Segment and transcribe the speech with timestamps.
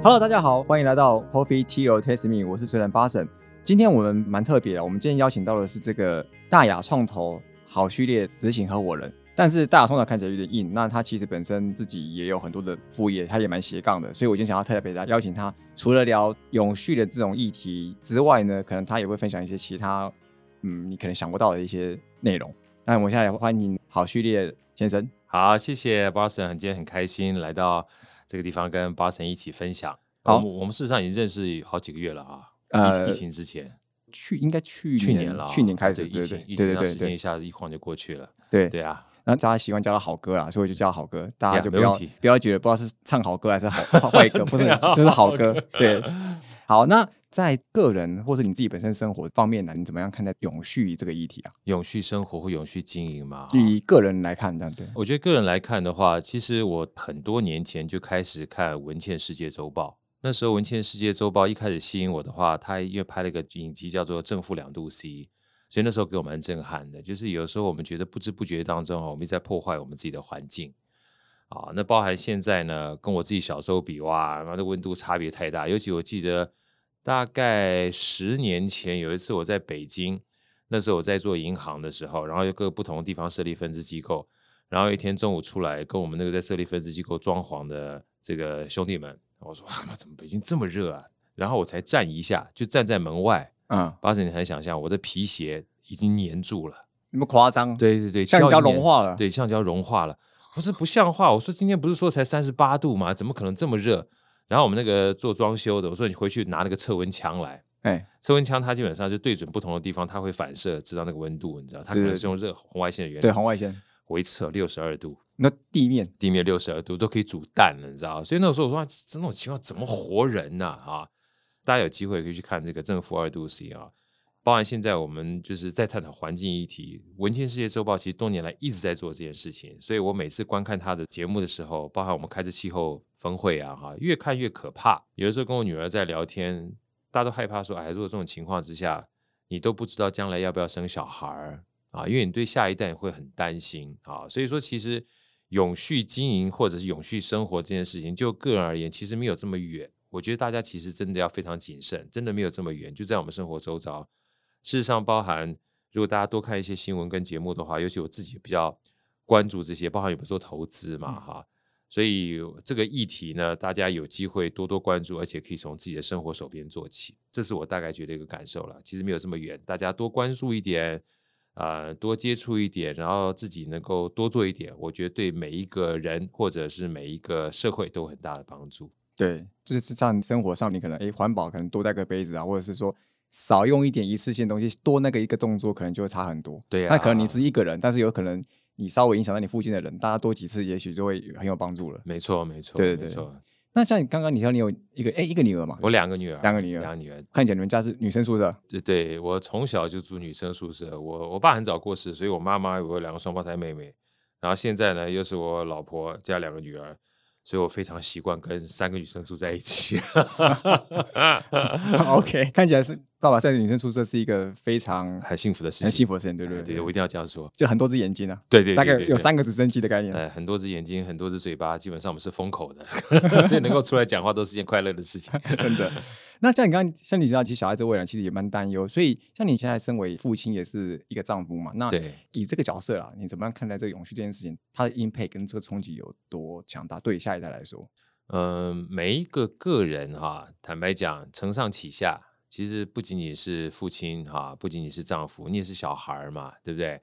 [0.00, 3.28] Hello，大家好，欢迎来到 Coffee Tea or Taste Me，我是主持人巴神。
[3.64, 9.12] 今天我们蛮特别的，我们今天邀请到的是这个大雅创投好序列执行合伙人。
[9.34, 20.10] 但是大雅创投看起来有点硬，那他其实本身自己也有很多的副业，他也蛮斜杠的，所以我今天想要特别的邀请他，除了聊永续的这种议题之外呢，可能他也会分享一些其他，
[20.62, 22.54] 嗯，你可能想不到的一些内容。
[22.84, 25.10] 那我们现在欢迎好序列先生。
[25.26, 27.86] 好，谢谢 Boston，今天很开心来到
[28.28, 29.98] 这个地方跟 Boston 一起分享。
[30.24, 33.78] 好我们我们事实上已经认识好几个月了啊，呃疫疫情之前，
[34.12, 38.28] 去应该去去年了啊，去年开始，疫情疫对对情时间一对对下子一晃就过去了。
[38.50, 38.68] 对。
[38.68, 45.54] 对啊，然后大家习惯叫他好哥啦，所以我就叫他好哥，大家就不要没问题不要觉得不知道是唱好歌还是好坏歌，不是， 这是好歌。
[45.72, 46.02] 对，
[46.66, 51.52] 好，那在个人或是你自己本身生活方面呢，你怎么样看待永续这个议题啊？
[51.64, 59.98] 永续生活或永续经营嘛，哈以个人来看，这样对，我觉得个人来看的话，其实我很多年前就开始看《文茜世界周报》。
[60.20, 65.08] 那时候《文茜世界周报》一开始吸引我的话，它因为拍了一个影集叫做《正负两度 C》，
[65.68, 67.00] 所以那时候给我蛮震撼的。
[67.00, 70.74] 就是有时候我们觉得不知不觉当中，我们一直在破坏我们自己的环境
[71.50, 71.70] 啊。
[71.72, 75.68] 那包含现在呢，跟我自己小时候比，哇，那的温度差别太大。
[75.68, 76.50] 尤其我记得
[77.08, 80.20] 大概十年前有一次我在北京，
[80.68, 84.28] 那时候我在做银行的时候，然后有各个不同的地方设立分支机构。
[84.68, 91.02] 然后有一天中午出来，跟我们那个在设立分支机构装潢的这个兄弟们，我说：“啊，怎么北京这么热啊？”
[91.34, 96.76] 然后我才站一下，就站在门外，嗯，八十你很想象，我的皮鞋已经粘住了。
[97.08, 100.18] 那么夸张，，对对对，橡胶融化了，，对，橡胶融化了。
[100.54, 103.14] 不是不像话，我说今天不是说才三十八度吗？
[103.14, 104.06] 怎么可能这么热？
[104.48, 107.62] 然后我们那个做装修的，我说你回去拿那个测温枪来。
[107.82, 113.22] 哎，测温枪它基本上就对准不同的地方，它会反射，知道那个温度，你知道，它可能是用热红外线的原理。
[113.22, 113.74] 对，红外线，
[114.08, 118.24] 我一测六十二度，那地面，地面六十二度都可以煮蛋了，你知道？
[118.24, 121.08] 所以那个时候我说，啊这种情况怎么活人呢、啊？
[121.64, 123.88] 大家有机会可以去看这个正负二度 C 啊，
[124.48, 135.04] 包含现在我们就是在探讨环境议题，《文茜世界周报》其实多年来一直在做这件事情，所以我每次观看他的节目的时候，包含我们开这气候峰会啊，哈，越看越可怕。
[135.16, 136.72] 有的时候跟我女儿在聊天，
[137.10, 139.06] 大家都害怕说，哎，如果这种情况之下，
[139.48, 145.04] 你都不知道将来要不要生小孩儿啊，因为你对下一代会很担心啊，所以说其实
[145.50, 149.90] 永续经营或者是永续生活这件事情，就个人而言，其实没有这么远。
[150.08, 154.08] 我觉得大家其实真的要非常谨慎，真的没有这么远，就在我们生活周遭。
[154.62, 155.56] 事实上，包含
[155.92, 158.78] 如果大家多看一些新闻跟节目的话，尤其我自己比较
[159.24, 161.46] 关注这些，包含有没有做投资嘛，哈。
[161.90, 168.78] 所以这个议题呢，大家有机会多多关注，而且可以从自己的生活手边做起，这是我大概觉得一个感受了。
[168.84, 171.02] 其实没有这么远，大家多关注一点，
[171.54, 178.92] 呃，多接触一点，然后自己能够多做一点，我觉得对每一个人或者是每一个社会都有很大的帮助。
[179.16, 182.94] 对，就是像，生活上你可能哎环保，可能多带个杯子啊，或者是说
[183.30, 186.62] 少用一点一次性东西，多那个一个动作，可能就会差很多。
[186.68, 188.44] 对啊那可能你是一个人，但是有可能
[188.76, 192.00] 你稍微影响到你附近的人，大家多几次，也许就会很有帮助了。
[192.04, 193.24] 没错，没错，对对对。
[193.74, 197.22] 那像你刚刚你说你有一个哎一个女儿嘛，我两个女儿，两个女儿两个女儿。
[197.32, 203.94] 看起来你们家是女生宿舍，对对，我从小就住女生宿舍，我我爸很早过世，所以我妈妈有两个双胞胎妹妹，
[204.40, 206.96] 然后现在呢又是我老婆加两个女儿，
[207.48, 209.98] 所以我非常习惯跟三个女生住在一起。
[212.06, 216.60] OK，看起来是爸爸在女生宿舍是一个非常很幸福的事情，很幸福的事情，对不对？
[216.60, 217.50] 哎对我一定要这样说。
[217.56, 220.12] 就很多只眼睛啊，对对对大概有三个直升机的概念。
[220.12, 222.84] 呃，很多只眼睛，很多只嘴巴，基本上我们是封口的，
[223.48, 225.32] 所以能够出来讲话都是件快乐的事情。
[225.56, 225.90] 真的。
[226.40, 234.56] 那像你刚刚，像你知道，其实小孩子未来其实也蛮担忧，所以像你现在身为父亲，也是一个丈夫嘛，那对，以这个角色啊，你怎么样看待这个永续这件事情？
[234.72, 237.00] 它的 impact 跟这个冲击有多强大？
[237.00, 237.90] 对下一代来说，
[238.28, 247.00] 嗯，每一个个人哈，坦白讲，承上启下，其实不仅仅是父亲哈，不仅仅是丈夫，你也是小孩儿嘛，对不对？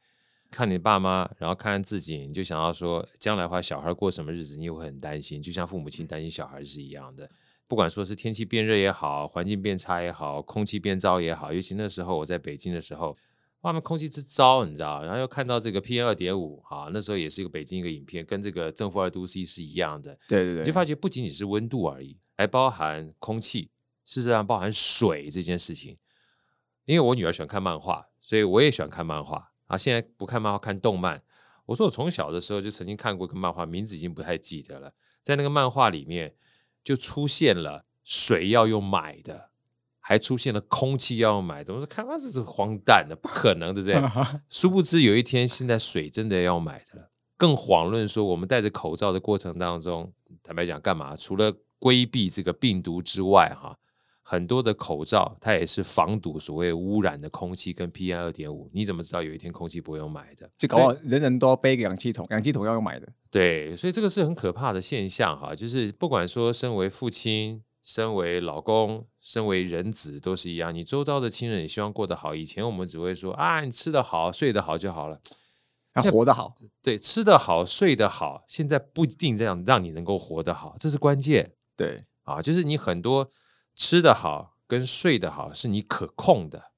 [0.52, 7.30] 看你爸妈，然后看看自己，你就想到说，将来的话，小孩过什么日子，你也会很担心，就像父母亲担心小孩是一样的。
[7.68, 13.18] 不管说是天气变热也好，环境变差也好，空气变糟也好，尤其那时候我在北京的时候，
[13.62, 23.72] 外面空气之糟，你知道，然后又看到这个 PM 二点五，啊，那时候也是一个北京一个影片，跟这个正负二度 C 是一样的，对对对，你就发觉不仅仅是温度而已，还包含空气，
[24.06, 25.98] 事实上包含水这件事情。
[26.86, 29.76] 因为我女儿喜欢看漫画，所以我也喜欢看漫画啊。
[29.76, 31.24] 现在不看漫画，看动漫。
[31.66, 34.94] 我说我从小的时候就曾经看过一个漫画，名字已经不太记得了。
[35.24, 36.36] 在那个漫画里面，
[36.86, 39.50] 就出现了水要用买的，
[40.00, 41.74] 还出现了空气要用买的。
[41.74, 44.00] 我说看，那这是荒诞的，不可能，对不对？
[44.48, 47.10] 殊不知有一天，现在水真的要买的了。
[47.36, 51.16] 更遑论说，我们戴着口罩的过程当中，坦白讲，干嘛？
[51.16, 53.76] 除了规避这个病毒之外，哈，
[54.28, 58.68] 很多的口罩它也是防堵所谓污染的空气跟 PM 二点五。
[58.74, 60.50] 你怎么知道有一天空气不用买的？
[60.58, 63.08] 就搞不好人人都要背个氧气筒，氧气筒要用买的。
[63.30, 65.54] 对，所以这个是很可怕的现象哈。
[65.54, 70.74] 就是不管说身为父亲、身为老公、身为人子，都是一样。
[70.74, 72.34] 你周遭的亲人也希望过得好。
[72.34, 75.22] 以前我们只会说啊，你吃得好、睡得好就好了。
[75.94, 81.54] 要活得好，对，吃得好、睡得好，现在不一定这样让你能够活得好，这是关键。
[81.78, 83.30] 对啊，就是你很多
[83.76, 86.72] 吃得好跟睡得好是你可控的，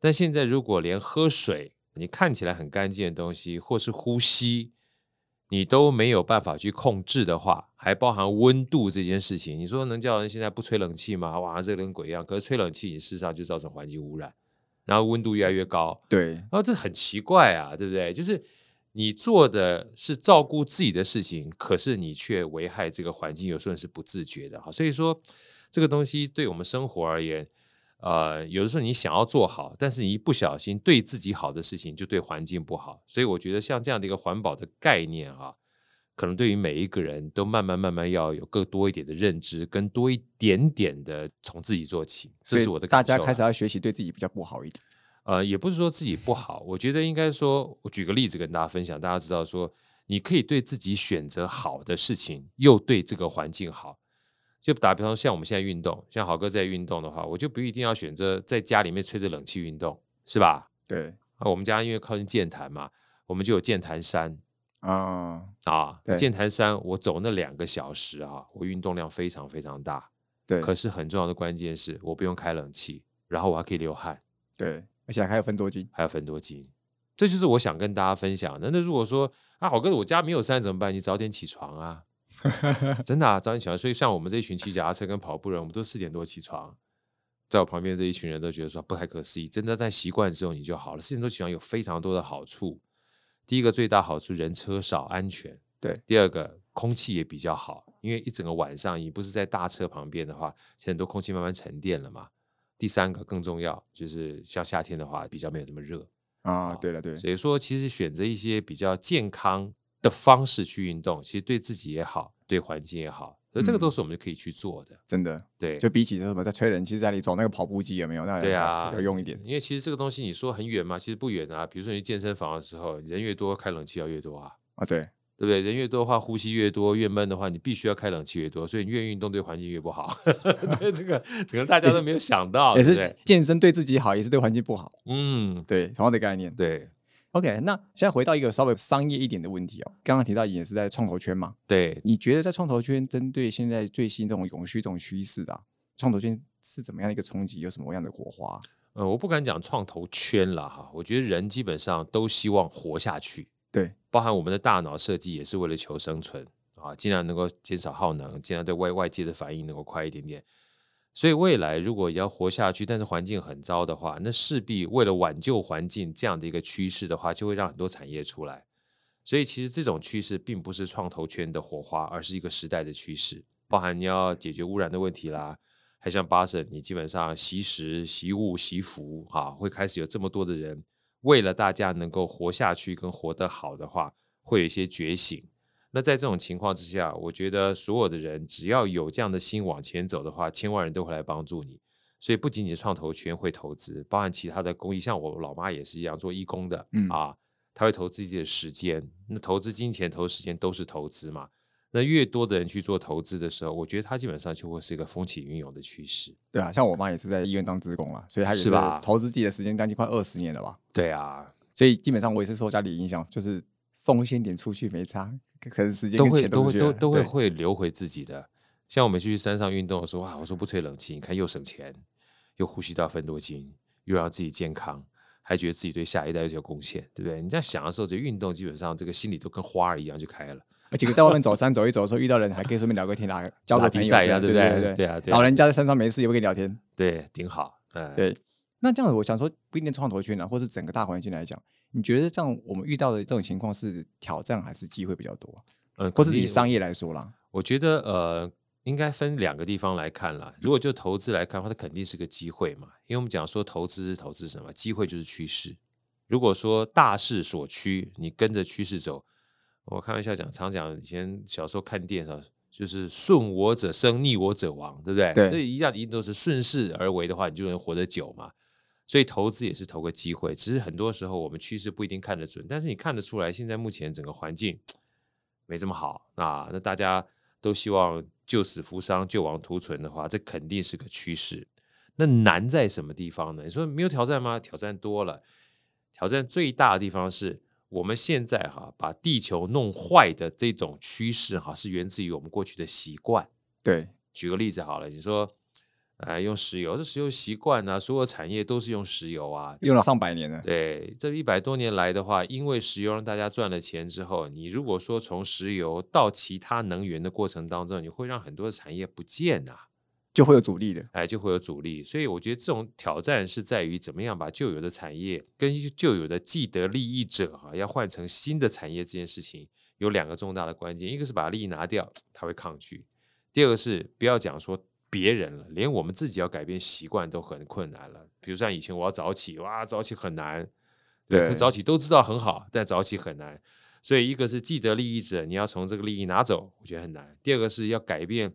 [0.00, 4.72] 但现在如果连喝水，你看起来很干净的东西，或是呼吸，
[5.48, 11.38] 你都没有办法去控制的话，还包含温度这件事情，你说能叫人现在不吹冷气吗？
[11.38, 12.26] 哇，热跟鬼一样。
[12.26, 14.34] 可是吹冷气，你事实上就造成环境污染。
[14.84, 18.12] 然后温度越来越高，对，然后这很奇怪啊，对不对？
[18.12, 18.44] 就是
[18.92, 24.70] 你做的是照顾自己的事情，可是你却危害这个环境，有时候是不自觉的哈。
[24.70, 25.18] 所以说，
[25.74, 27.44] 这个东西对我们生活而言，
[27.96, 33.02] 呃，有的时候你想要做好，但是你一不小心对自己好的事情，就对环境不好。
[33.08, 35.52] 所以我觉得像这样的一个环保的概念啊。
[36.14, 44.80] 可能对于每一个人都慢慢慢慢要有更多一点的认知，跟多一点点的从自己做起，这是我的大家开始要学习对自己比较不好一点。
[45.24, 49.74] 呃，也不是说自己不好，我觉得应该说，我举个例子跟大家分享，大家知道说，
[50.06, 53.98] 你可以对自己选择好的事情，又对这个环境好。
[54.64, 60.70] 就打比方，像我们现在运动，像好哥在运动的话，我就不一定要选择在家里面吹着冷气运动，是吧？
[60.86, 61.14] 对。
[61.36, 62.90] 啊，我们家因为靠近剑潭嘛，
[63.26, 64.38] 我们就有剑潭山。
[64.80, 65.98] 啊啊！
[66.16, 70.10] 剑潭山，我走那两个小时啊，我运动量非常非常大。
[70.46, 74.22] 对，可是很重要的关键是我不用开冷气，然后我还可以流汗。
[74.56, 76.70] 对，而且还有分多金，还有分多金，
[77.16, 78.70] 这就是我想跟大家分享的。
[78.70, 80.94] 那如果说啊，好哥，我家没有山怎么办？
[80.94, 82.04] 你早点起床啊！
[83.04, 83.76] 真的啊，早点起床。
[83.76, 86.76] 所以像我们这一群骑脚踏车跟跑步人，我们都四点多起床。
[87.48, 89.46] 在我旁边这一群人都觉得说不太可思议。
[89.46, 91.00] 真的在习惯之后你就好了。
[91.00, 92.80] 四点多起床有非常多的好处。
[93.46, 95.58] 第一个最大好处，人车少，安全。
[95.78, 102.28] 对，第二个空气也比较好，因为一整个晚上你不是在大车旁边的话，很多空气慢慢沉淀了嘛。
[102.78, 106.08] 第三个更重要，就是像夏天的话，比较没有那么热
[106.42, 106.74] 啊。
[106.76, 109.72] 对了，对，所以说其实选择一些比较健康
[110.04, 113.38] 的方式去运动，其实对自己也好，对环境也好。
[113.50, 115.40] 所以这个都是我们可以去做的，真的。
[115.58, 118.26] 对，就比起什么在吹冷气，在里走那个跑步机有没有？
[118.26, 119.40] 那对啊，要用一点。
[119.42, 120.98] 因为其实这个东西你说很远嘛？
[120.98, 121.66] 其实不远啊。
[121.66, 124.50] 比如说你健身房的时候，人越多，开冷气要越多啊。
[124.74, 124.98] 啊，对，
[125.38, 125.60] 对不对？
[125.60, 128.66] 人越多的话，呼吸越多，越闷的话，你必须要开冷气越多。
[128.66, 130.18] 所以你越运动，对环境越不好。
[130.78, 131.18] 对这个，
[131.48, 134.90] 可能大家都没有想到，也是健身对自己好，也是对环境不好。
[135.06, 136.52] 嗯，对，同样的概念。
[136.52, 136.90] 对。
[137.34, 139.92] OK，那现在回到一个稍微商业一点的问题哦。
[140.04, 145.62] 刚刚提到也是在创投圈嘛，对，你觉得在创投圈针对现在最新这种永续这种趋势啊，
[145.96, 147.58] 创投圈是怎么样一个冲击？
[147.58, 148.60] 有什么样的火花？
[148.92, 156.46] 呃，我不敢讲创投圈了哈，我觉得人基本上都希望活下去，对，包含我们的大脑设计也是为了求生存
[156.76, 160.40] 啊，尽量能够减少耗能，尽量对外外界的反应能够快一点点。
[161.14, 168.64] 所以未来如果要活下去，但是环境很糟的话，那势必为了挽救环境这样的一个趋势的话，就会让很多产业出来。
[169.22, 173.44] 所以其实这种趋势并不是创投圈的火花，而是一个时代的趋势。
[173.68, 175.56] 包含你要解决污染的问题啦，
[175.98, 180.84] 还像巴神，你基本上习食、习物、习服，哈，会开始有这么多的人
[181.22, 185.42] 为了大家能够活下去跟活得好的话，会有一些觉醒。
[185.94, 191.78] 那在这种情况之下，我觉得所有的人只要有这样的心往前走的话，千万人都会来帮助你。
[192.18, 197.36] 所以不仅仅创投圈会投资，包含其他的公益，像我老妈也是一样做义工的，嗯啊，
[197.72, 199.08] 他会投资自己的时间。
[199.28, 201.48] 那投资金钱、投时间都是投资嘛。
[201.92, 206.34] 那越多的人去做投资的时候，我觉得他基本上就会是一个风起云涌的趋势。
[206.50, 208.68] 对啊，像我妈也是在医院当职工了，所以她也是
[209.00, 210.76] 投资自己的时间将近快二十年了吧？
[210.92, 213.62] 对啊，所以基本上我也是受家里影响，就是
[214.04, 215.32] 奉献点出去没差。
[215.70, 218.48] 可能时间都会都会都都会会留回自己的。
[218.86, 221.92] 像我们去山上运动的时候，啊，我说不吹冷气，你看又省钱，
[222.58, 225.02] 又呼吸到分多精，又让自己健康，
[225.40, 227.40] 还觉得自己对下一代有贡献，对不对？
[227.40, 230.60] 你这样想的时候，这运动基本上这个心里都跟花儿一样就开了。
[230.90, 234.94] 而且在外面走 山走一走的时候，遇到人还可以顺便聊个天，啊， 交个朋友呀，对不对？
[234.94, 237.80] 对啊，老人家在山上没事也会跟你聊天，对，挺好。
[238.14, 238.36] 对，
[238.80, 241.60] 那这样子，我想说，不一定创投圈呢，或是整个大环境来讲，
[241.94, 245.64] 你觉得这样我们遇到的这种情况是挑战还是机会比较多？
[245.96, 250.52] 呃，或是以商业来说啦，我觉得呃，应该分两个地方来看啦。
[250.60, 255.76] 如果就投资来看的话，它肯定是个机会嘛，因为我们讲说投资投资什么，机会就是趋势。
[256.26, 259.24] 如果说大势所趋，你跟着趋势走，
[259.84, 265.32] 我开玩笑讲，常讲以前小时候看电视，就是顺我者生，逆我者亡，对不对？
[265.32, 268.50] 对所以一样一定都是顺势而为的话，你就能活得久嘛。
[269.06, 274.78] 所以投资也是投个机会，只是很多时候我们趋势不一定看得准，但是你看得出来，现在目前整个环境
[275.66, 276.68] 没这么好啊。
[276.72, 277.26] 那大家
[277.60, 281.66] 都希望救死扶伤、救亡图存的话，这肯定是个趋势。
[282.16, 283.64] 那难在什么地方呢？
[283.64, 284.58] 你说没有挑战吗？
[284.58, 285.42] 挑战多了，
[286.12, 293.48] 挑战最大的地方是我们现在哈把地球弄坏的这种趋势哈，是源自于我们过去的习惯。
[293.82, 295.50] 对，举个例子好了，你说，
[296.18, 299.76] 呃，用石油，这石油习惯啊，所有产业都是用石油啊。
[299.80, 300.62] 用了上百年了。
[300.62, 309.88] 对，这一百多年来的话，因为石油让大家赚了钱之后，你如果说从石油到其他能源的过程当中，你会让很多的产业不见啊，
[310.32, 311.04] 就会有阻力的。
[311.10, 312.02] 哎，就会有阻力。
[312.04, 319.66] 所以我觉得这种挑战是在于怎么样把旧有的产业跟旧有的既得利益者哈、要换成新的产业这件事情，
[319.98, 323.00] 有两个重大的关键，一个是把利益拿掉， 他会抗拒；
[323.52, 324.80] 第二个是不要讲说
[325.14, 328.26] 别人了，连我们自己要改变习惯都很困难了。
[328.40, 330.68] 比如像以前我要早起，哇，早起很难，
[331.28, 333.60] 对，对可早起都知道很好，但早起很难。
[334.02, 338.52] 所以一个是既得利益者，你要从这个利益拿走，我觉得很难；第二个是要改变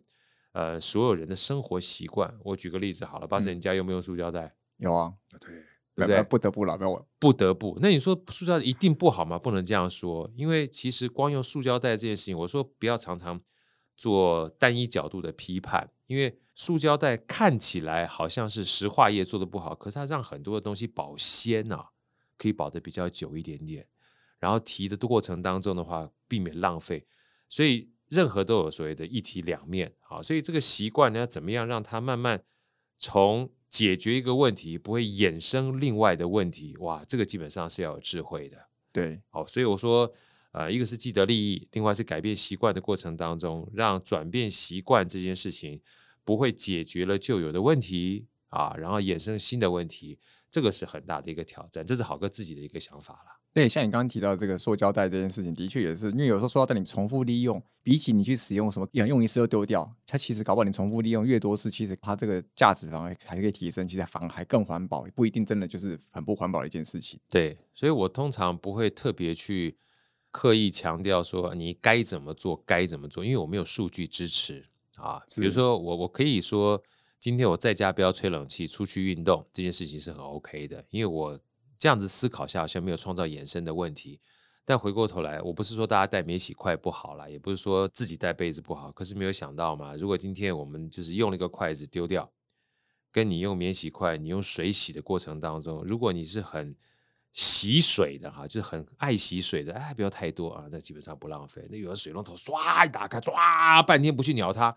[0.52, 2.36] 呃所有人的生活习惯。
[2.44, 4.54] 我举个例子好了，巴士，你家用不用塑胶袋？
[4.76, 5.62] 有啊，对，对
[5.94, 6.22] 不不对？
[6.24, 7.78] 不得不了，没有不得不。
[7.80, 9.38] 那你说塑胶一定不好吗？
[9.38, 13.40] 不能这样说，因为其实光用塑胶袋这件事情，我说不要常常
[14.00, 21.90] 做单一角度的批判，因为塑胶袋看起来好像是石化业做的不好，可是它让很多的东西保鲜啊，
[22.38, 23.86] 可以保得比较久一点点。
[24.38, 27.06] 然后提的过程当中的话，避免浪费，
[27.50, 30.22] 所以任何都有所谓的一体两面啊。
[30.22, 32.42] 所以这个习惯呢，要怎么样让它慢慢
[32.98, 36.74] 从解决一个问题，不会衍生另外的问题？
[36.78, 38.56] 哇，这个基本上是要有智慧的。
[38.90, 40.10] 对，好，所以我说，
[40.52, 45.80] 呃，一个是既得利益，另外是改变习惯的过程当中，让转变习惯这件事情
[46.24, 50.18] 不会解决了旧有的问题啊，然后衍生新的问题，
[50.50, 51.86] 这个是很大的一个挑战。
[51.86, 53.40] 这是好哥自己的一个想法了。
[53.52, 67.18] 对，像你刚刚提到这个塑胶袋这件事情，的确也是，因为有时候塑胶袋你重复利用，比起你去使用什么用用一次就丢掉，它其实搞不好你重复利用越多次，其实它这个价值反而还可以提升，其实反而还更环保，不一定真的就是很不环保的一件事情。
[67.28, 69.76] 对，所以我通常不会特别去
[70.30, 75.22] 刻意强调说你该怎么做，该怎么做，因为我没有数据支持啊。
[75.36, 76.82] 比如说我我可以说，
[77.18, 81.40] 今天我在家不要吹冷气，出去运动这件事情是很 OK 的，因为我
[81.78, 84.20] 这样子思考下好像没有创造衍生的问题。
[84.64, 92.30] 但回过头来，我不是说大家带免洗筷不好啦，也不是说自己带被子不好，可是没有想到嘛，如果今天我们就是用了一个筷子丢掉，
[93.10, 96.76] 跟你用免洗筷，你用水洗的过程当中，如果你是很
[97.32, 101.66] 洗水的哈，就是很爱洗水的，哎，不要太多啊，那基本上不浪费。
[101.70, 104.76] 那有的水龙头唰一打开，唰半天不去鸟它，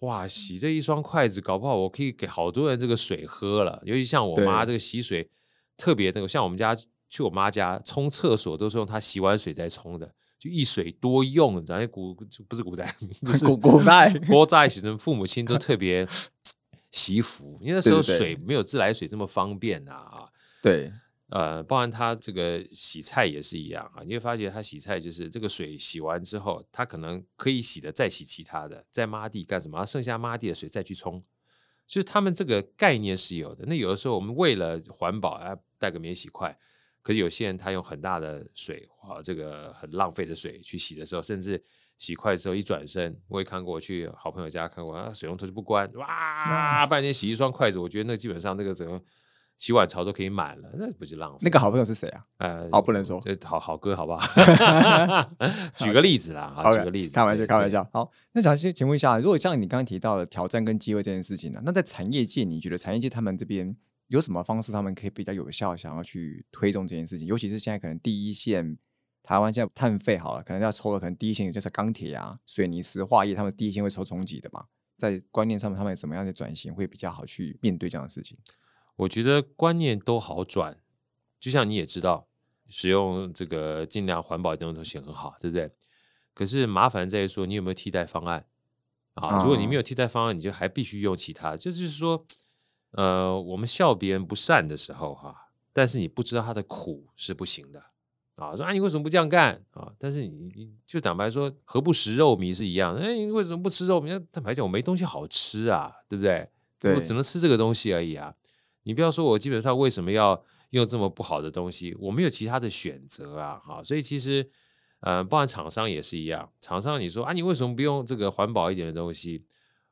[0.00, 3.82] 哇，洗这一双筷子，搞不好我可以给好多人这个水喝了。
[3.84, 5.28] 尤其像我妈这个洗水
[5.76, 6.76] 特别那个，像我们家
[7.08, 12.14] 去我妈家冲厕所都是用她洗完水再冲的，就一水多用，然后古
[12.46, 12.94] 不是古代，
[13.26, 16.06] 就是古古代国在其实父母亲都特别
[16.92, 20.28] 惜福，因为那时候水没有自来水这么方便啊啊。
[20.62, 20.92] 对
[21.30, 29.84] 呃，包含他这个洗菜也是一样啊，你会发觉他洗菜就是这个水洗完之后，他可能可以洗的再洗其他的，再抹地干什么？
[29.86, 31.24] 剩下抹地的水再去冲，
[31.86, 33.64] 就是他们这个概念是有的。
[33.66, 36.58] 那有的时候我们为了环保啊，带个免洗筷，
[37.00, 41.62] 可是有些人他用很大的水啊，这个很浪费的水去洗的时候，甚至
[41.96, 49.00] 洗筷的时候一转身，我也看过，我去好朋友家看过，啊，水龙头就不关，哇，半天洗一双筷子，我觉得那基本上那个整个
[49.60, 51.38] 洗碗槽都可以满了，那不是浪费？
[51.42, 52.24] 那个好朋友是谁啊？
[52.38, 54.20] 呃，哦不能说呃，好好哥，好不好？
[55.76, 57.86] 举个例子啦，啊，OK，举个例子，开玩笑，开玩笑。
[57.92, 63.76] 好，那想先请问一下，如果像你刚刚提到的挑战跟机会这件事情呢、那在产业界，你觉得产业界他们这边
[64.08, 67.26] 有什么方式，他们可以比较有效，想要去推动这件事情？
[67.26, 68.78] 尤其是现在可能第一线，
[69.22, 74.64] 台湾现在碳费好了，可能要抽的，可能第一线就是钢铁啊、水泥、石化业，他们第一线会抽冲击的嘛。
[74.96, 78.36] 在观念上面，他们怎么样的转型会比较好去面对这样的事情？
[79.00, 80.76] 我觉得观念都好转，
[81.40, 82.26] 就像你也知道，
[82.68, 85.70] 使用这个尽量环保的东西很好，对不对？
[86.34, 88.46] 可是麻烦在于说，你有没有替代方案
[89.14, 89.42] 啊？
[89.42, 91.56] 如果你没有替代方案，你就还必须用其他。
[91.56, 92.26] 就是说，
[92.92, 97.82] 呃，我们笑别人不善的时候哈、但是你不知道他的苦是不行的
[98.34, 98.54] 啊。
[98.54, 99.92] 说啊，你为什么不这样干啊？
[99.98, 103.00] 但是你你就坦白说，何不食肉糜是一样的。
[103.00, 104.22] 哎，你为什么不吃肉糜？
[104.30, 106.50] 坦白讲，我没东西好吃啊，对不对？
[106.78, 108.34] 对我只能吃这个东西而已啊。
[108.82, 114.50] 你不要说我基本上为什么要用这么不好的东西，我没有其他的选择啊，哈，所以其实
[115.00, 119.44] 呃，包含厂商也是一样，厂商你说啊，你为什么不用这个环保一点的东西？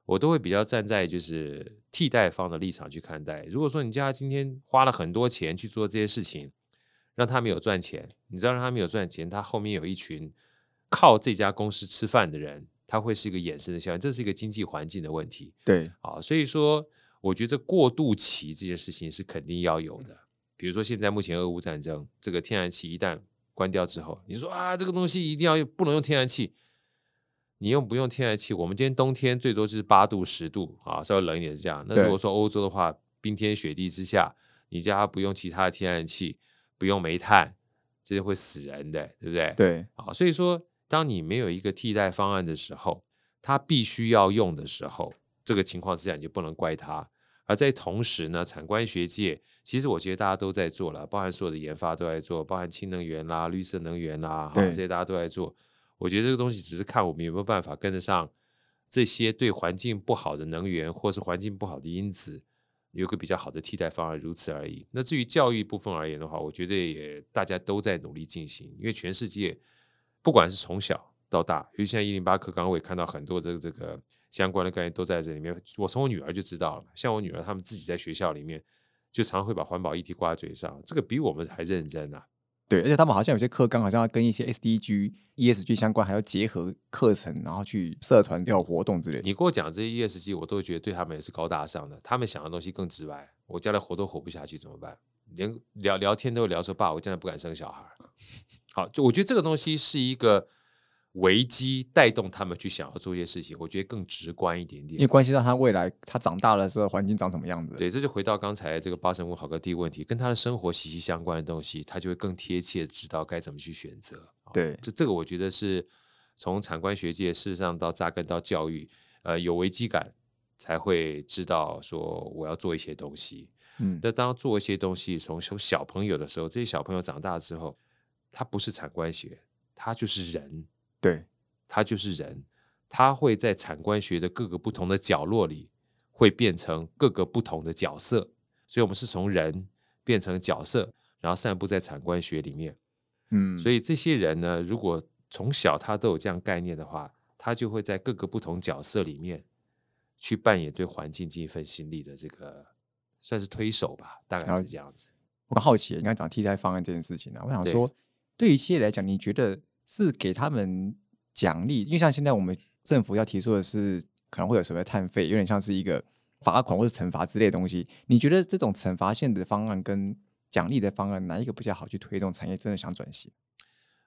[0.07, 3.45] 我都会比较站在就是替代方的立场去看待。
[3.45, 6.51] 如果说你家今天花了很多钱去做这些事情，
[7.15, 10.33] 让他没有赚钱，你知道让他没有赚钱，他后面有一群
[10.89, 15.53] 靠这家公司吃饭的人，他会是一个衍生的效应，这是一个经济环境的问题。
[15.63, 16.89] 对，啊，所以说
[17.21, 20.19] 我觉得过渡期这件事情是肯定要有的。
[20.57, 23.21] 比如说现在目前俄乌战争，这个天然气一旦
[23.55, 26.55] 关掉之后，你说啊，这个东西一定要用，不能用天然气。
[27.61, 28.55] 你用不用天然气？
[28.55, 31.85] 我们今天冬天最多就是八度、十度啊，稍微冷一点是这样。
[31.89, 34.37] 那如果说欧洲的话，冰天雪地之下，
[34.69, 36.39] 你家不用其他的天然气，
[36.79, 37.57] 不用煤炭，
[38.05, 39.55] 这些会死人的，对不对？
[39.57, 43.05] 对，啊，所以说，当你没有一个替代方案的时候，
[43.43, 45.13] 它必须要用的时候，
[45.49, 47.09] 这个情况之下你就不能怪他。
[47.47, 55.57] 而在同时呢，产官学界其实我觉得大家都在做了，包含所有的研发都在做，包含氢能源啦、绿色能源啦，哈，这些大家都在做。
[55.97, 58.31] 我觉得这个东西只是看我们有没有办法跟得上
[58.91, 62.43] 这些对环境不好的能源，或是环境不好的因子，
[62.93, 64.87] 有个比较好的替代方案，如此而已。
[64.91, 69.59] 那至于教育部分而言的话，我觉得也大家都在努力进行，因为全世界
[70.23, 73.99] 不管是从小到大，尤其像一零八课，刚刚我也看到很多的这个
[74.31, 75.55] 相关的概念都在这里面。
[75.77, 78.63] 我从我女儿就知道了，像我女儿他们自己在学校里面
[79.11, 82.27] 就常会把环保议题挂在嘴上，这个比我们还认真啊。
[82.69, 89.23] 对，而且他们好像有些课纲好像要跟一些 SDG、ESG 相关，还要结合课程，然后去社团要活动之类。
[89.25, 91.99] 你跟我讲这些 ESG，我都觉得对他们也是高大上的。
[92.05, 93.33] 他们想的东西更直白。
[93.47, 94.99] 我将来活都活不下去怎么办？
[95.35, 97.83] 连聊聊天都聊说爸，我将来不敢生小孩。
[98.75, 100.49] 好，就我觉得这个东西是一个。
[101.19, 107.77] 危机带动他们去想要做一些事情，我觉得更直观一点点，因为关系到他未来他长大了之后环境长什么样子。
[107.77, 114.29] 对，这就回到刚才这个八神问好哥第一个问题，跟他的生活息息相关的东西，他就会更贴切知道该怎么去选择。
[114.53, 115.87] 对，这这个我觉得是
[116.37, 118.89] 从产官学界事实上到扎根到教育，
[119.23, 120.13] 呃，有危机感
[120.57, 123.51] 才会知道说我要做一些东西。
[123.79, 127.77] 嗯，那当做一些东西从从小朋友的时候，这些小朋友长大之后，
[128.31, 129.41] 他不是产官学，
[129.75, 130.67] 他就是人。
[131.01, 131.25] 对，
[131.69, 132.45] 他就是人，
[132.89, 135.71] 他会在产官学的各个不同的角落里，
[136.11, 138.31] 会变成各个不同的角色。
[138.67, 139.69] 所以，我们是从人
[140.03, 142.77] 变成角色，然后散布在产官学里面。
[143.31, 149.45] 嗯，所以这些人呢，如果从小他都有这样概念的话，他就会在各个不同角色里面
[150.19, 152.67] 去扮演对环境尽一份心力的这个，
[153.21, 155.11] 算是推手吧，大概是这样子。
[155.47, 157.89] 我好奇，你刚讲替代方案这件事情呢，我想说，
[158.37, 159.61] 对于企业来讲，你觉得？
[159.89, 160.95] 是给他们
[161.33, 166.05] 奖励，因为像现在我们政府要提出的是可能会有什么碳费，有点像是一个
[166.41, 167.89] 罚款或者惩罚之类的东西。
[168.07, 170.15] 你觉得这种惩罚性的方案跟
[170.51, 173.33] 奖励的方案，哪一个比较好去推动产业真的想转型？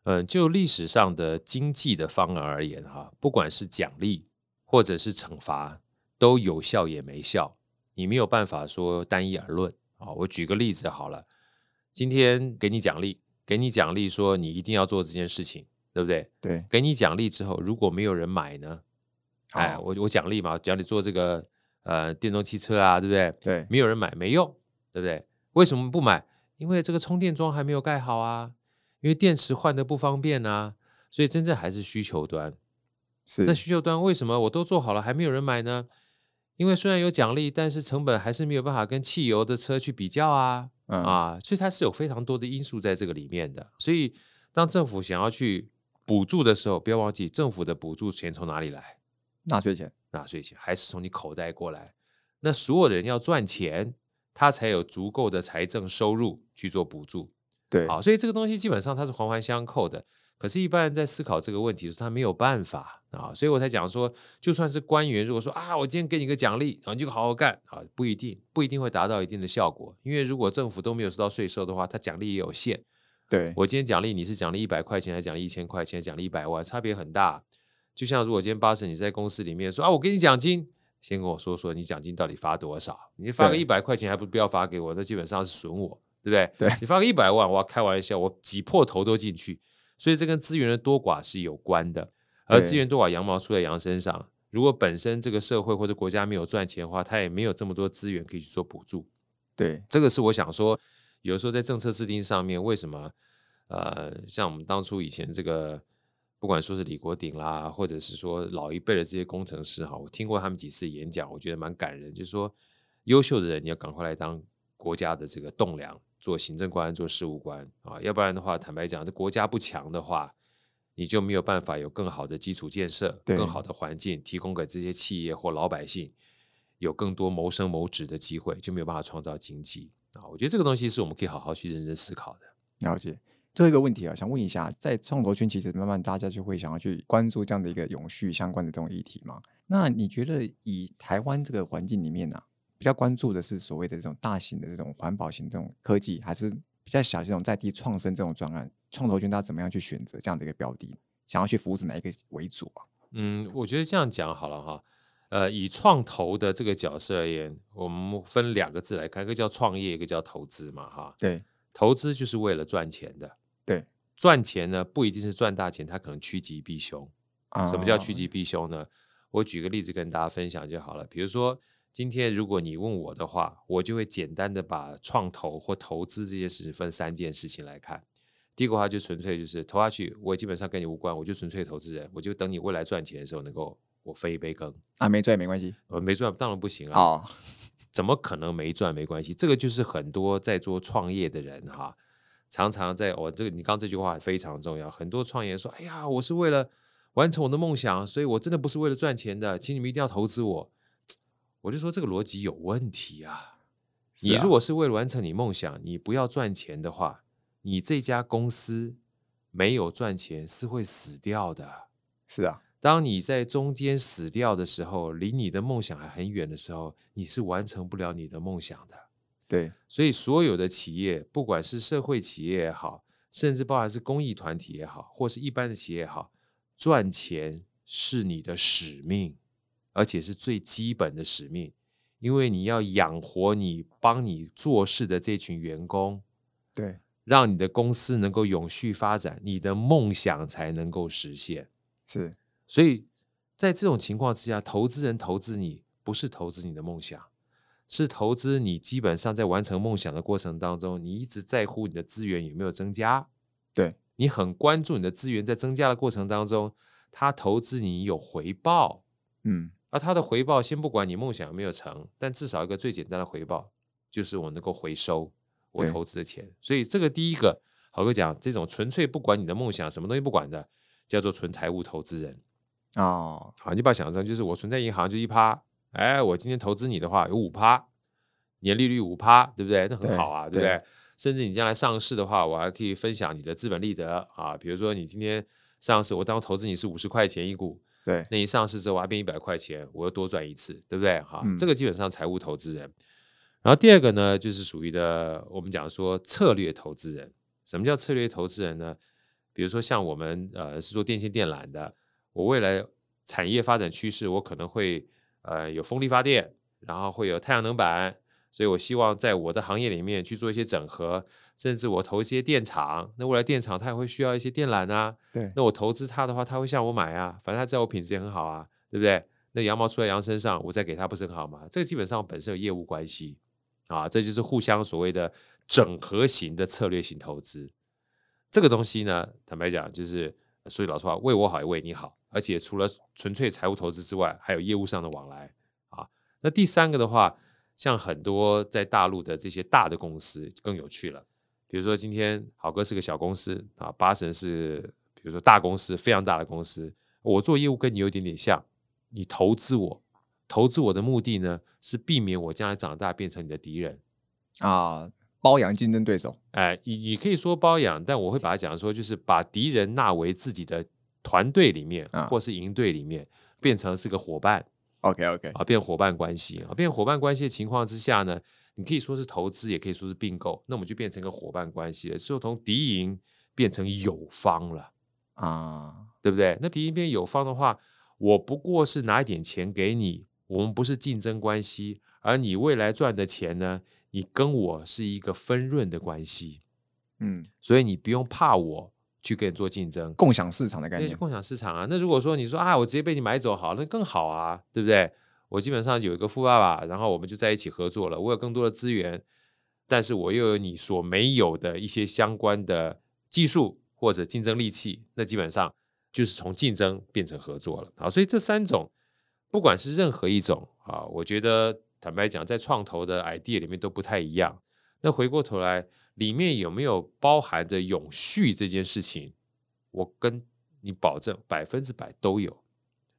[0.03, 4.27] 嗯，就历史上的经济的方案而言，哈，不管是奖励
[4.63, 5.81] 或者是惩罚，
[6.19, 7.57] 都有效也没效，
[7.95, 10.11] 你没有办法说单一而论啊。
[10.11, 11.25] 我举个例子好了，
[11.91, 15.65] 今天给你奖励，给你奖励说你一定要做这件事情。
[15.93, 16.29] 对不对？
[16.39, 18.81] 对，给你奖励之后，如果没有人买呢？
[19.51, 21.45] 哎，我我奖励嘛，奖励做这个
[21.83, 23.31] 呃电动汽车啊，对不对？
[23.41, 24.55] 对，没有人买没用，
[24.93, 25.25] 对不对？
[25.53, 26.25] 为什么不买？
[26.57, 28.51] 因为这个充电桩还没有盖好啊，
[29.01, 30.75] 因为电池换的不方便啊，
[31.09, 32.53] 所以真正还是需求端。
[33.25, 35.87] 是，那需求端为什么我都做好了还没有人买呢？
[36.57, 43.71] 因为虽然有奖励，但是成本还是没有办法跟汽油的车去比较啊啊，所以它是有非常多的因素在这个里面的。
[43.79, 44.13] 所以
[44.53, 45.71] 当政府想要去
[46.05, 48.97] 补助的时候，不要忘记政府的补助钱从哪里来？
[49.43, 51.93] 纳税钱，纳税钱还是从你口袋过来？
[52.41, 53.93] 那所有的人要赚钱，
[54.33, 57.31] 他才有足够的财政收入去做补助。
[57.69, 60.05] 对，好，所以这个东西基本上它是环环相扣的。
[60.37, 72.83] 可是，一般人在思考这个问题的时候，他没有办法啊，所以我才讲说，就算是官员，如果说啊，我今天给你个奖励，啊，你就好好干啊，不一定，不一定会达到一定的效果，因为如果政府都没有收到税收的话，他奖励也有限。
[73.31, 77.41] 对我今天奖励你是奖励一百块钱，还是奖励一千块钱，奖励一百万，差别很大。
[77.95, 80.67] 就像如果今天八十你在公司里面说啊，我给你奖金，
[80.99, 82.99] 先跟我说说你奖金到底发多少？
[83.15, 86.67] 你发个一百块钱还不不要发给我，这基本上是损我，对不对？
[86.67, 89.61] 对你发个一百万，我要开玩笑，我挤破头都进去。
[89.97, 92.11] 所以这跟资源的多寡是有关的，
[92.47, 94.27] 而资源多寡羊毛出在羊身上。
[94.49, 99.07] 如果本身这个社会或者国家没有赚钱的话，他也没有这么多资源可以去做补助。
[99.55, 100.77] 对，这个是我想说。
[101.21, 103.11] 有时候在政策制定上面，为什么
[103.67, 105.81] 呃，像我们当初以前这个，
[106.39, 112.13] 不管说是李国鼎啦，或者是说老一辈的这些工程师哈，我听过他们几次演讲，我觉得蛮感人。
[112.13, 112.53] 就是说，
[113.03, 114.41] 优秀的人你要赶快来当
[114.75, 120.33] 国家的这个栋梁，做行政官、做事务官啊，要不然的话，坦白讲，这国家不强的话，
[120.95, 126.11] 你就没有办法有更好的基础建设、更好的环境，提供给这些企业或老百姓
[126.79, 130.27] 有更多谋生谋职的机会，就没有办法创造经济啊。
[130.27, 132.39] 我觉得这个东西是我们可以好好去认真思考的。
[132.79, 133.19] 了解。
[133.53, 139.41] 最后一个问题啊，想问一下，在创投圈其实慢慢大家就会想要去关注这样的一个永续相关的这种议题嘛？
[139.67, 142.41] 那你觉得以台湾这个环境里面呢、
[142.77, 146.49] 比较关注的是所谓的这种大型的这种环保型这种科技，还是
[146.83, 148.71] 比较小型这种在地创生这种专案？
[148.89, 150.97] 创投圈它怎么样去选择这样的一个标的？
[151.27, 152.83] 想要去扶持哪一个为主啊？
[153.11, 154.81] 嗯，我觉得这样讲好了哈。
[155.31, 161.15] 呃，以创投的这个角色而言，我们分两个字来看，一个叫创业，一个叫投资嘛哈。
[161.17, 161.41] 对
[161.73, 163.85] 投资就是为了赚钱的，对
[164.17, 167.09] 赚钱呢不一定是赚大钱，它可能趋吉避凶。
[167.47, 168.85] 啊什么叫趋吉避凶呢？
[169.31, 171.05] 我举个例子跟大家分享就好了。
[171.05, 171.57] 比如说，
[171.93, 178.03] 今天如果你问我的话，我就会简单的把创投或投资这件事情分三件事情来看。
[178.53, 184.73] 第一个话就纯粹就是投下去，我基本上跟你无关，我就纯粹投资人，我就等你未来赚钱的时候能够我分一杯羹。
[184.97, 187.25] 啊，没赚也没关系呃，没赚当然不行啊，哦，
[187.91, 189.33] 怎么可能没赚没关系？
[189.33, 191.97] 这个就是很多在做创业的人哈，
[192.49, 194.89] 常常在我、这个你刚刚这句话非常重要。
[194.89, 196.69] 很多创业人说：“哎呀，我是为了
[197.13, 200.71] 完成我的梦想，所以我真的不是为了赚钱的，请你们一定要投资我。”
[201.61, 203.59] 我就说这个逻辑有问题啊！
[204.21, 207.23] 你如果是为了完成你梦想，你不要赚钱的话，
[207.61, 208.95] 你这家公司
[209.51, 211.83] 没有赚钱是会死掉的。
[212.27, 219.09] 是啊，当你在中间死掉的时候，离你的梦想还很远的时候，你是完成不了你的梦想的。
[219.47, 226.31] 对所以，所有的企业，不管是社会企业也好，甚至包含是公益团体也好，或是一般的企业也好，
[226.75, 229.35] 赚钱是你的使命，
[229.93, 231.73] 而且是最基本的使命，
[232.19, 236.23] 因为你要养活你帮你做事的这群员工，
[236.73, 241.69] 对让你的公司能够永续发展，你的梦想才能够实现。
[242.07, 242.33] 是
[242.71, 243.05] 所以
[243.57, 247.21] 在这种情况之下，投资人投资你，不是投资你的梦想，
[247.85, 253.27] 是投资你基本上在完成梦想的过程当中，你一直在乎你的资源有没有增加，
[253.73, 256.73] 对你很关注你的资源在增加的过程当中，
[257.11, 259.03] 他投资你有回报，
[259.43, 263.73] 嗯而他的回报先不管你梦想有没有成，但至少一个最简单的回报
[264.09, 265.29] 就是我能够回收
[265.73, 266.49] 我投资的钱。
[266.61, 270.69] 所以这个第一个，好哥讲，这种纯粹不管你的梦想，什么东西不管的，
[271.05, 272.39] 叫做纯财务投资人。
[272.95, 277.87] 哦好，你把它想成就是我存在银行就一趴，哎，我今天投资你的话有五趴，
[278.59, 279.87] 年利率五趴，对不对？
[279.89, 280.83] 那很好啊，对不对对？
[281.17, 284.57] 甚至你将来上市的话，我还可以分享你的资本利得啊。
[284.57, 285.45] 比如说你今天
[285.79, 291.21] 上市，我当投资你是五十块钱一股，对那你上市之后我还变一百块钱，我又多赚一次，对不对？
[291.21, 292.91] 哈，嗯这个基本上财务投资人。
[293.61, 297.31] 然后第二个呢，就是属于的我们讲说策略投资人。
[297.63, 298.97] 什么叫策略投资人呢？
[299.53, 301.93] 比如说像我们呃是做电线电缆的，
[302.33, 302.85] 我未来
[303.25, 305.07] 产业发展趋势，我可能会
[305.43, 308.17] 呃有风力发电，然后会有太阳能板，
[308.51, 311.25] 所以我希望在我的行业里面去做一些整合，
[311.57, 319.23] 甚至我投一些电厂，那未来电厂它也会需要一些电缆啊，对那我投资它的话，它会向我买啊，反正他知道我品质也很好啊，对不对？
[319.53, 321.67] 那羊毛出在羊身上，我再给它不是很好吗？
[321.69, 323.37] 这个基本上本身有业务关系
[323.87, 325.31] 啊，这就是互相所谓的
[325.67, 327.69] 整合型的策略型投资。
[328.49, 330.33] 这个东西呢，坦白讲，就是
[330.67, 335.53] 说句老实话，为我好也为你好，而且除了纯粹财务投资之外，还有业务上的往来
[335.89, 336.07] 啊。
[336.41, 337.37] 那第三个的话，
[337.77, 341.25] 像很多在大陆的这些大的公司更有趣了。
[341.67, 348.65] 比如说今天好哥是个小公司啊，八神是比如说大公司，非常大的公司，我做业务跟你有一点点像，
[349.09, 350.01] 你投资我，
[350.47, 353.99] 投资我的目的呢是避免我将来长大变成你的敌人。
[354.59, 360.85] 啊，包养竞争对手，哎，你你可以说包养，但我会把它讲说，就是把敌人纳为自己的
[361.23, 363.27] 团队里面，啊或是营队里面，
[363.59, 364.65] 变成是个伙伴
[365.01, 368.39] OK OK，啊，变伙伴关系啊，变伙伴关系的情况之下呢，
[368.75, 373.19] 你可以说是投资，也可以说是并购，那我们就变成一个伙伴关系了，之后从敌营
[373.55, 374.91] 变成友方了，
[375.33, 376.57] 啊，对不对？
[376.61, 377.79] 那敌营变友方的话，
[378.17, 383.81] 我不过是拿一点钱给你，我们不是竞争关系，而你未来赚的钱呢，
[384.11, 386.61] 你跟我是一个分润的关系。
[387.19, 388.90] 嗯，所以你不用怕我
[389.21, 391.87] 去跟你做竞争，共享市场的概念，共享市场啊。
[391.89, 395.11] 那如果说你说啊，我直接被你买走好，那更好啊，对不对？
[395.49, 399.21] 我基本上有一个富爸爸，然后我们就在一起合作了，我有更多的资源，
[399.87, 405.73] 但是我又有你所没有的一些相关的技术或者竞争利器，那基本上
[406.13, 408.09] 就是从竞争变成合作了啊。
[408.09, 408.89] 所以这三种，
[409.49, 414.57] 不管是任何一种啊，我觉得坦白讲，在创投的 idea 里面都不太一样。
[415.01, 415.85] 那回过头来，
[416.21, 419.33] 里面有没有包含着永续这件事情？
[419.89, 420.45] 我跟
[420.81, 422.63] 你保证百分之百都有。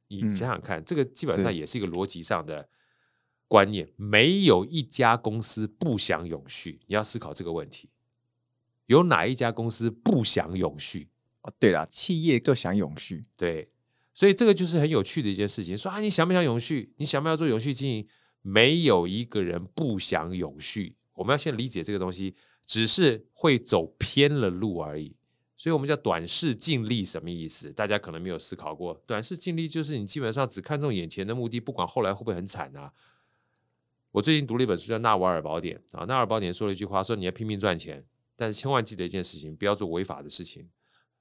[0.07, 2.69] 你嗯想想看，这个基本上也是一个逻辑上的
[3.49, 6.79] 观念，没有一家公司不想永续。
[6.87, 7.89] 你要思考这个问题，
[8.85, 11.09] 有哪一家公司不想永续？
[11.41, 13.69] 哦，对了，企业都想永续，对，
[14.13, 15.77] 所以这个就是很有趣的一件事情。
[15.77, 16.93] 说啊，你想不想永续？
[16.95, 18.07] 你想不想做永续经营？
[18.41, 20.95] 没有一个人不想永续。
[21.15, 22.33] 我们要先理解这个东西，
[22.65, 25.15] 只是会走偏了路而已。
[25.55, 27.71] 所以我们叫短视尽力，什么意思？
[27.71, 29.01] 大家可能没有思考过。
[29.05, 32.91] 短视尽力就是你基本上只看重眼前的目的，不管后来会不会很惨啊。
[34.11, 40.69] 我最近读了一本书叫《纳瓦尔宝典》啊，《纳瓦尔宝典》说了一句话，说你要拼命赚钱，但是千万记得一件事情，不要做违法的事情。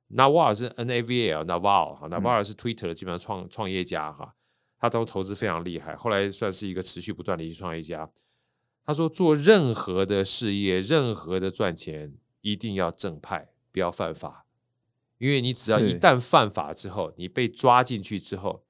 [0.08, 4.34] 纳瓦尔是 N A V L，纳瓦尔哈，纳瓦尔是 Twitter 的基本上创创业家哈，
[4.78, 8.10] 他都投资非常厉害，后来算是一个持续不断的一创业家。
[8.84, 14.46] 他说，做任何的事业，任何的赚钱，一定要正派，不要犯法，
[15.18, 18.64] 因为你只要一旦犯法之后，你被抓进去之后，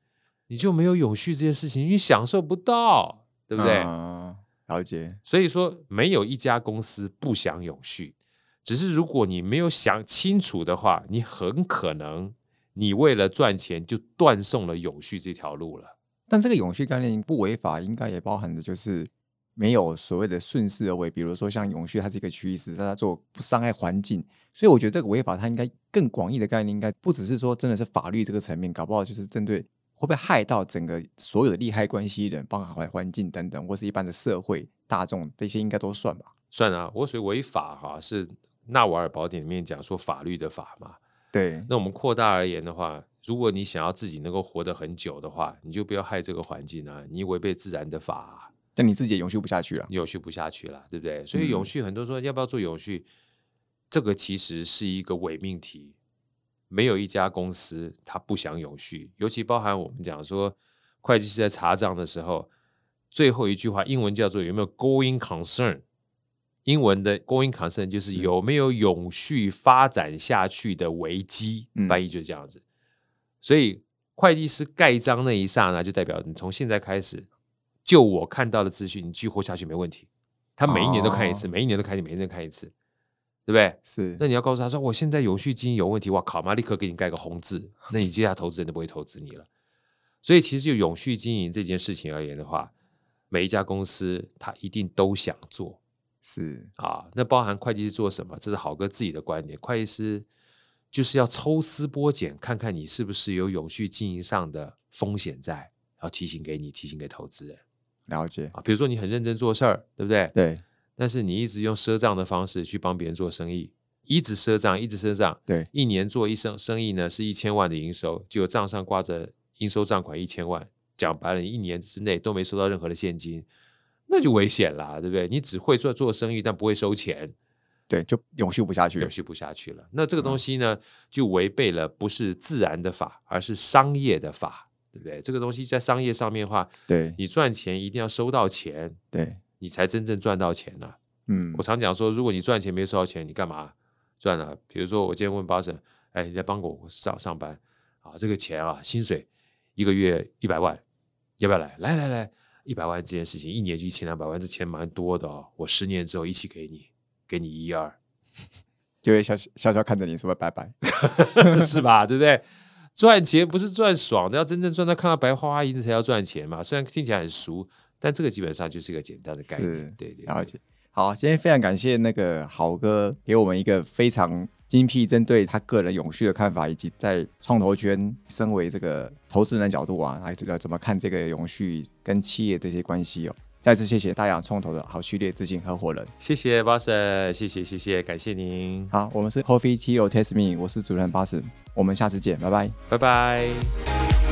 [0.48, 3.82] 你就没有永续这件事情，你享受不到，对不对？
[3.84, 4.36] 嗯
[4.68, 8.14] 了解，所以说，没有一家公司不想永续，
[8.62, 12.32] 只是如果你没有想清楚的话，你很可能
[12.74, 15.98] 你为了赚钱就断送了永续这条路了。
[16.26, 19.06] 但这个永续概念不违法，应该也包含的就是
[19.54, 29.60] 没有所谓的顺势而为，比如说像永续，它是一个趋势，大家做不伤害环境，所以我觉得这个违法它应该更广义的概念，应该不只是说真的是法律这个层面，搞不好就是针对
[29.94, 36.34] 会不会害到整个所有的利害关系人，包含环境等等，或是一般的社会大众，这些应该都算吧？
[36.50, 38.28] 算啊，我所谓违法哈、是
[38.66, 40.96] 纳瓦尔宝典里面讲说法律的法嘛。
[41.30, 49.86] 对，那我们扩大而言的话，如果你想要自己能够活得很久的话，你就不要害这个环境啊，你违背自然的法啊、但你自己也永续不下去了。
[49.90, 51.24] 永续不下去了，对不对？
[51.26, 53.04] 所以嗯永续很多说要不要做永续，
[53.90, 55.94] 这个其实是一个伪命题。
[56.68, 60.56] 没有一家公司它不想永续，尤其包含我们讲说，
[61.02, 62.48] 会计师在查账的时候，
[63.10, 65.82] 最后一句话英文叫做有没有 going concern，
[66.64, 72.62] 英文的 going concern 就是有没有永续发展下去的危机，嗯翻译就是这样子。
[73.38, 73.82] 所以
[74.14, 77.26] 会计师盖章那一刹那，就代表你从现在开始，
[77.84, 80.08] 就我看到的资讯，你继续活下去没问题。
[80.54, 82.66] 他每一年都看一次，哦每一年都看，你每一年都看一次，
[83.44, 83.76] 对不对？
[83.82, 89.46] 是，那你要告诉他说，我现在永续经营有问题，哇靠妈，立刻给你盖个红字，那你接下来投资人都不会投资你了。
[90.20, 92.72] 所以其实就永续经营这件事情而言的话，
[93.28, 95.80] 每一家公司他一定都想做
[96.20, 97.08] 是，啊。
[97.14, 99.58] 那包含会计师做什么，这是好哥自己的观点。
[99.58, 100.24] 会计师
[100.90, 107.58] 就是要抽丝剥茧，看看你是不是有永续经营上的风险在，然后提醒给你，提醒给投资人
[108.06, 108.60] 了解，啊。
[108.62, 110.30] 比如说你很认真做事儿，对不对？
[110.34, 110.58] 对
[110.94, 113.72] 但是你一直用赊账的方式去帮别人做生意，
[114.04, 123.42] 一直赊账，一直赊账，对，一年做一生生意呢是一千万的营收，结果账上挂着应收账款一千万，讲白了，你一年之内都没收到任何的现金，
[124.06, 125.26] 那就危险啦，对不对？
[125.28, 127.32] 你只会做做生意，但不会收钱，
[127.88, 129.10] 对，就永续不下去了永。
[129.10, 129.88] 续不下去了。
[129.92, 130.78] 那这个东西呢，
[131.10, 135.20] 就违背了不是自然的法，而是商业的法，对不对？
[135.22, 143.72] 这个东西在商业上面的话，对你赚钱一定要收到钱，对，你才真正赚到钱了、嗯我，常讲说，如果你赚钱没收到钱，你干嘛
[144.18, 144.56] 赚了？
[144.68, 145.76] 比如说，我今天问巴神，
[146.12, 147.58] 哎，你在帮我上上班
[148.00, 149.26] 啊，这个钱啊，薪水
[149.74, 150.78] 一个月一百万，
[151.38, 151.74] 要不要来？
[151.78, 152.30] 来来来，
[152.64, 155.48] 一百万这件事情，一年就一千两百万，这钱蛮多的哦。
[155.56, 156.86] 我十年之后一起给你，
[157.26, 157.98] 给你一二，
[159.00, 160.70] 就会笑笑笑看着你说拜拜。
[161.64, 162.06] 是吧？
[162.06, 162.42] 对不对？
[162.94, 166.62] 赚钱不是赚爽的，要真正赚到看到白花花银子才要赚钱嘛。
[166.62, 167.66] 虽然听起来很俗，
[167.98, 170.58] 但这个基本上就是一个简单的概念对对，了解。
[170.90, 183.34] 好，今天非常感谢那个豪哥给我们一个非常精辟针对他个人永续的看法，以及在创投圈身为这个投资人的角度啊，来这个怎么看这个永续跟企业这些关系哦。
[183.62, 186.04] 再次谢谢大洋创投的好序列执行合伙人。
[186.18, 191.40] 谢谢巴神，谢谢谢谢，感谢您，好，我们是 Coffee Tea or Taste Me，我是主持人巴士，
[191.72, 192.70] 我们下次见，拜拜。
[192.90, 194.31] 拜拜。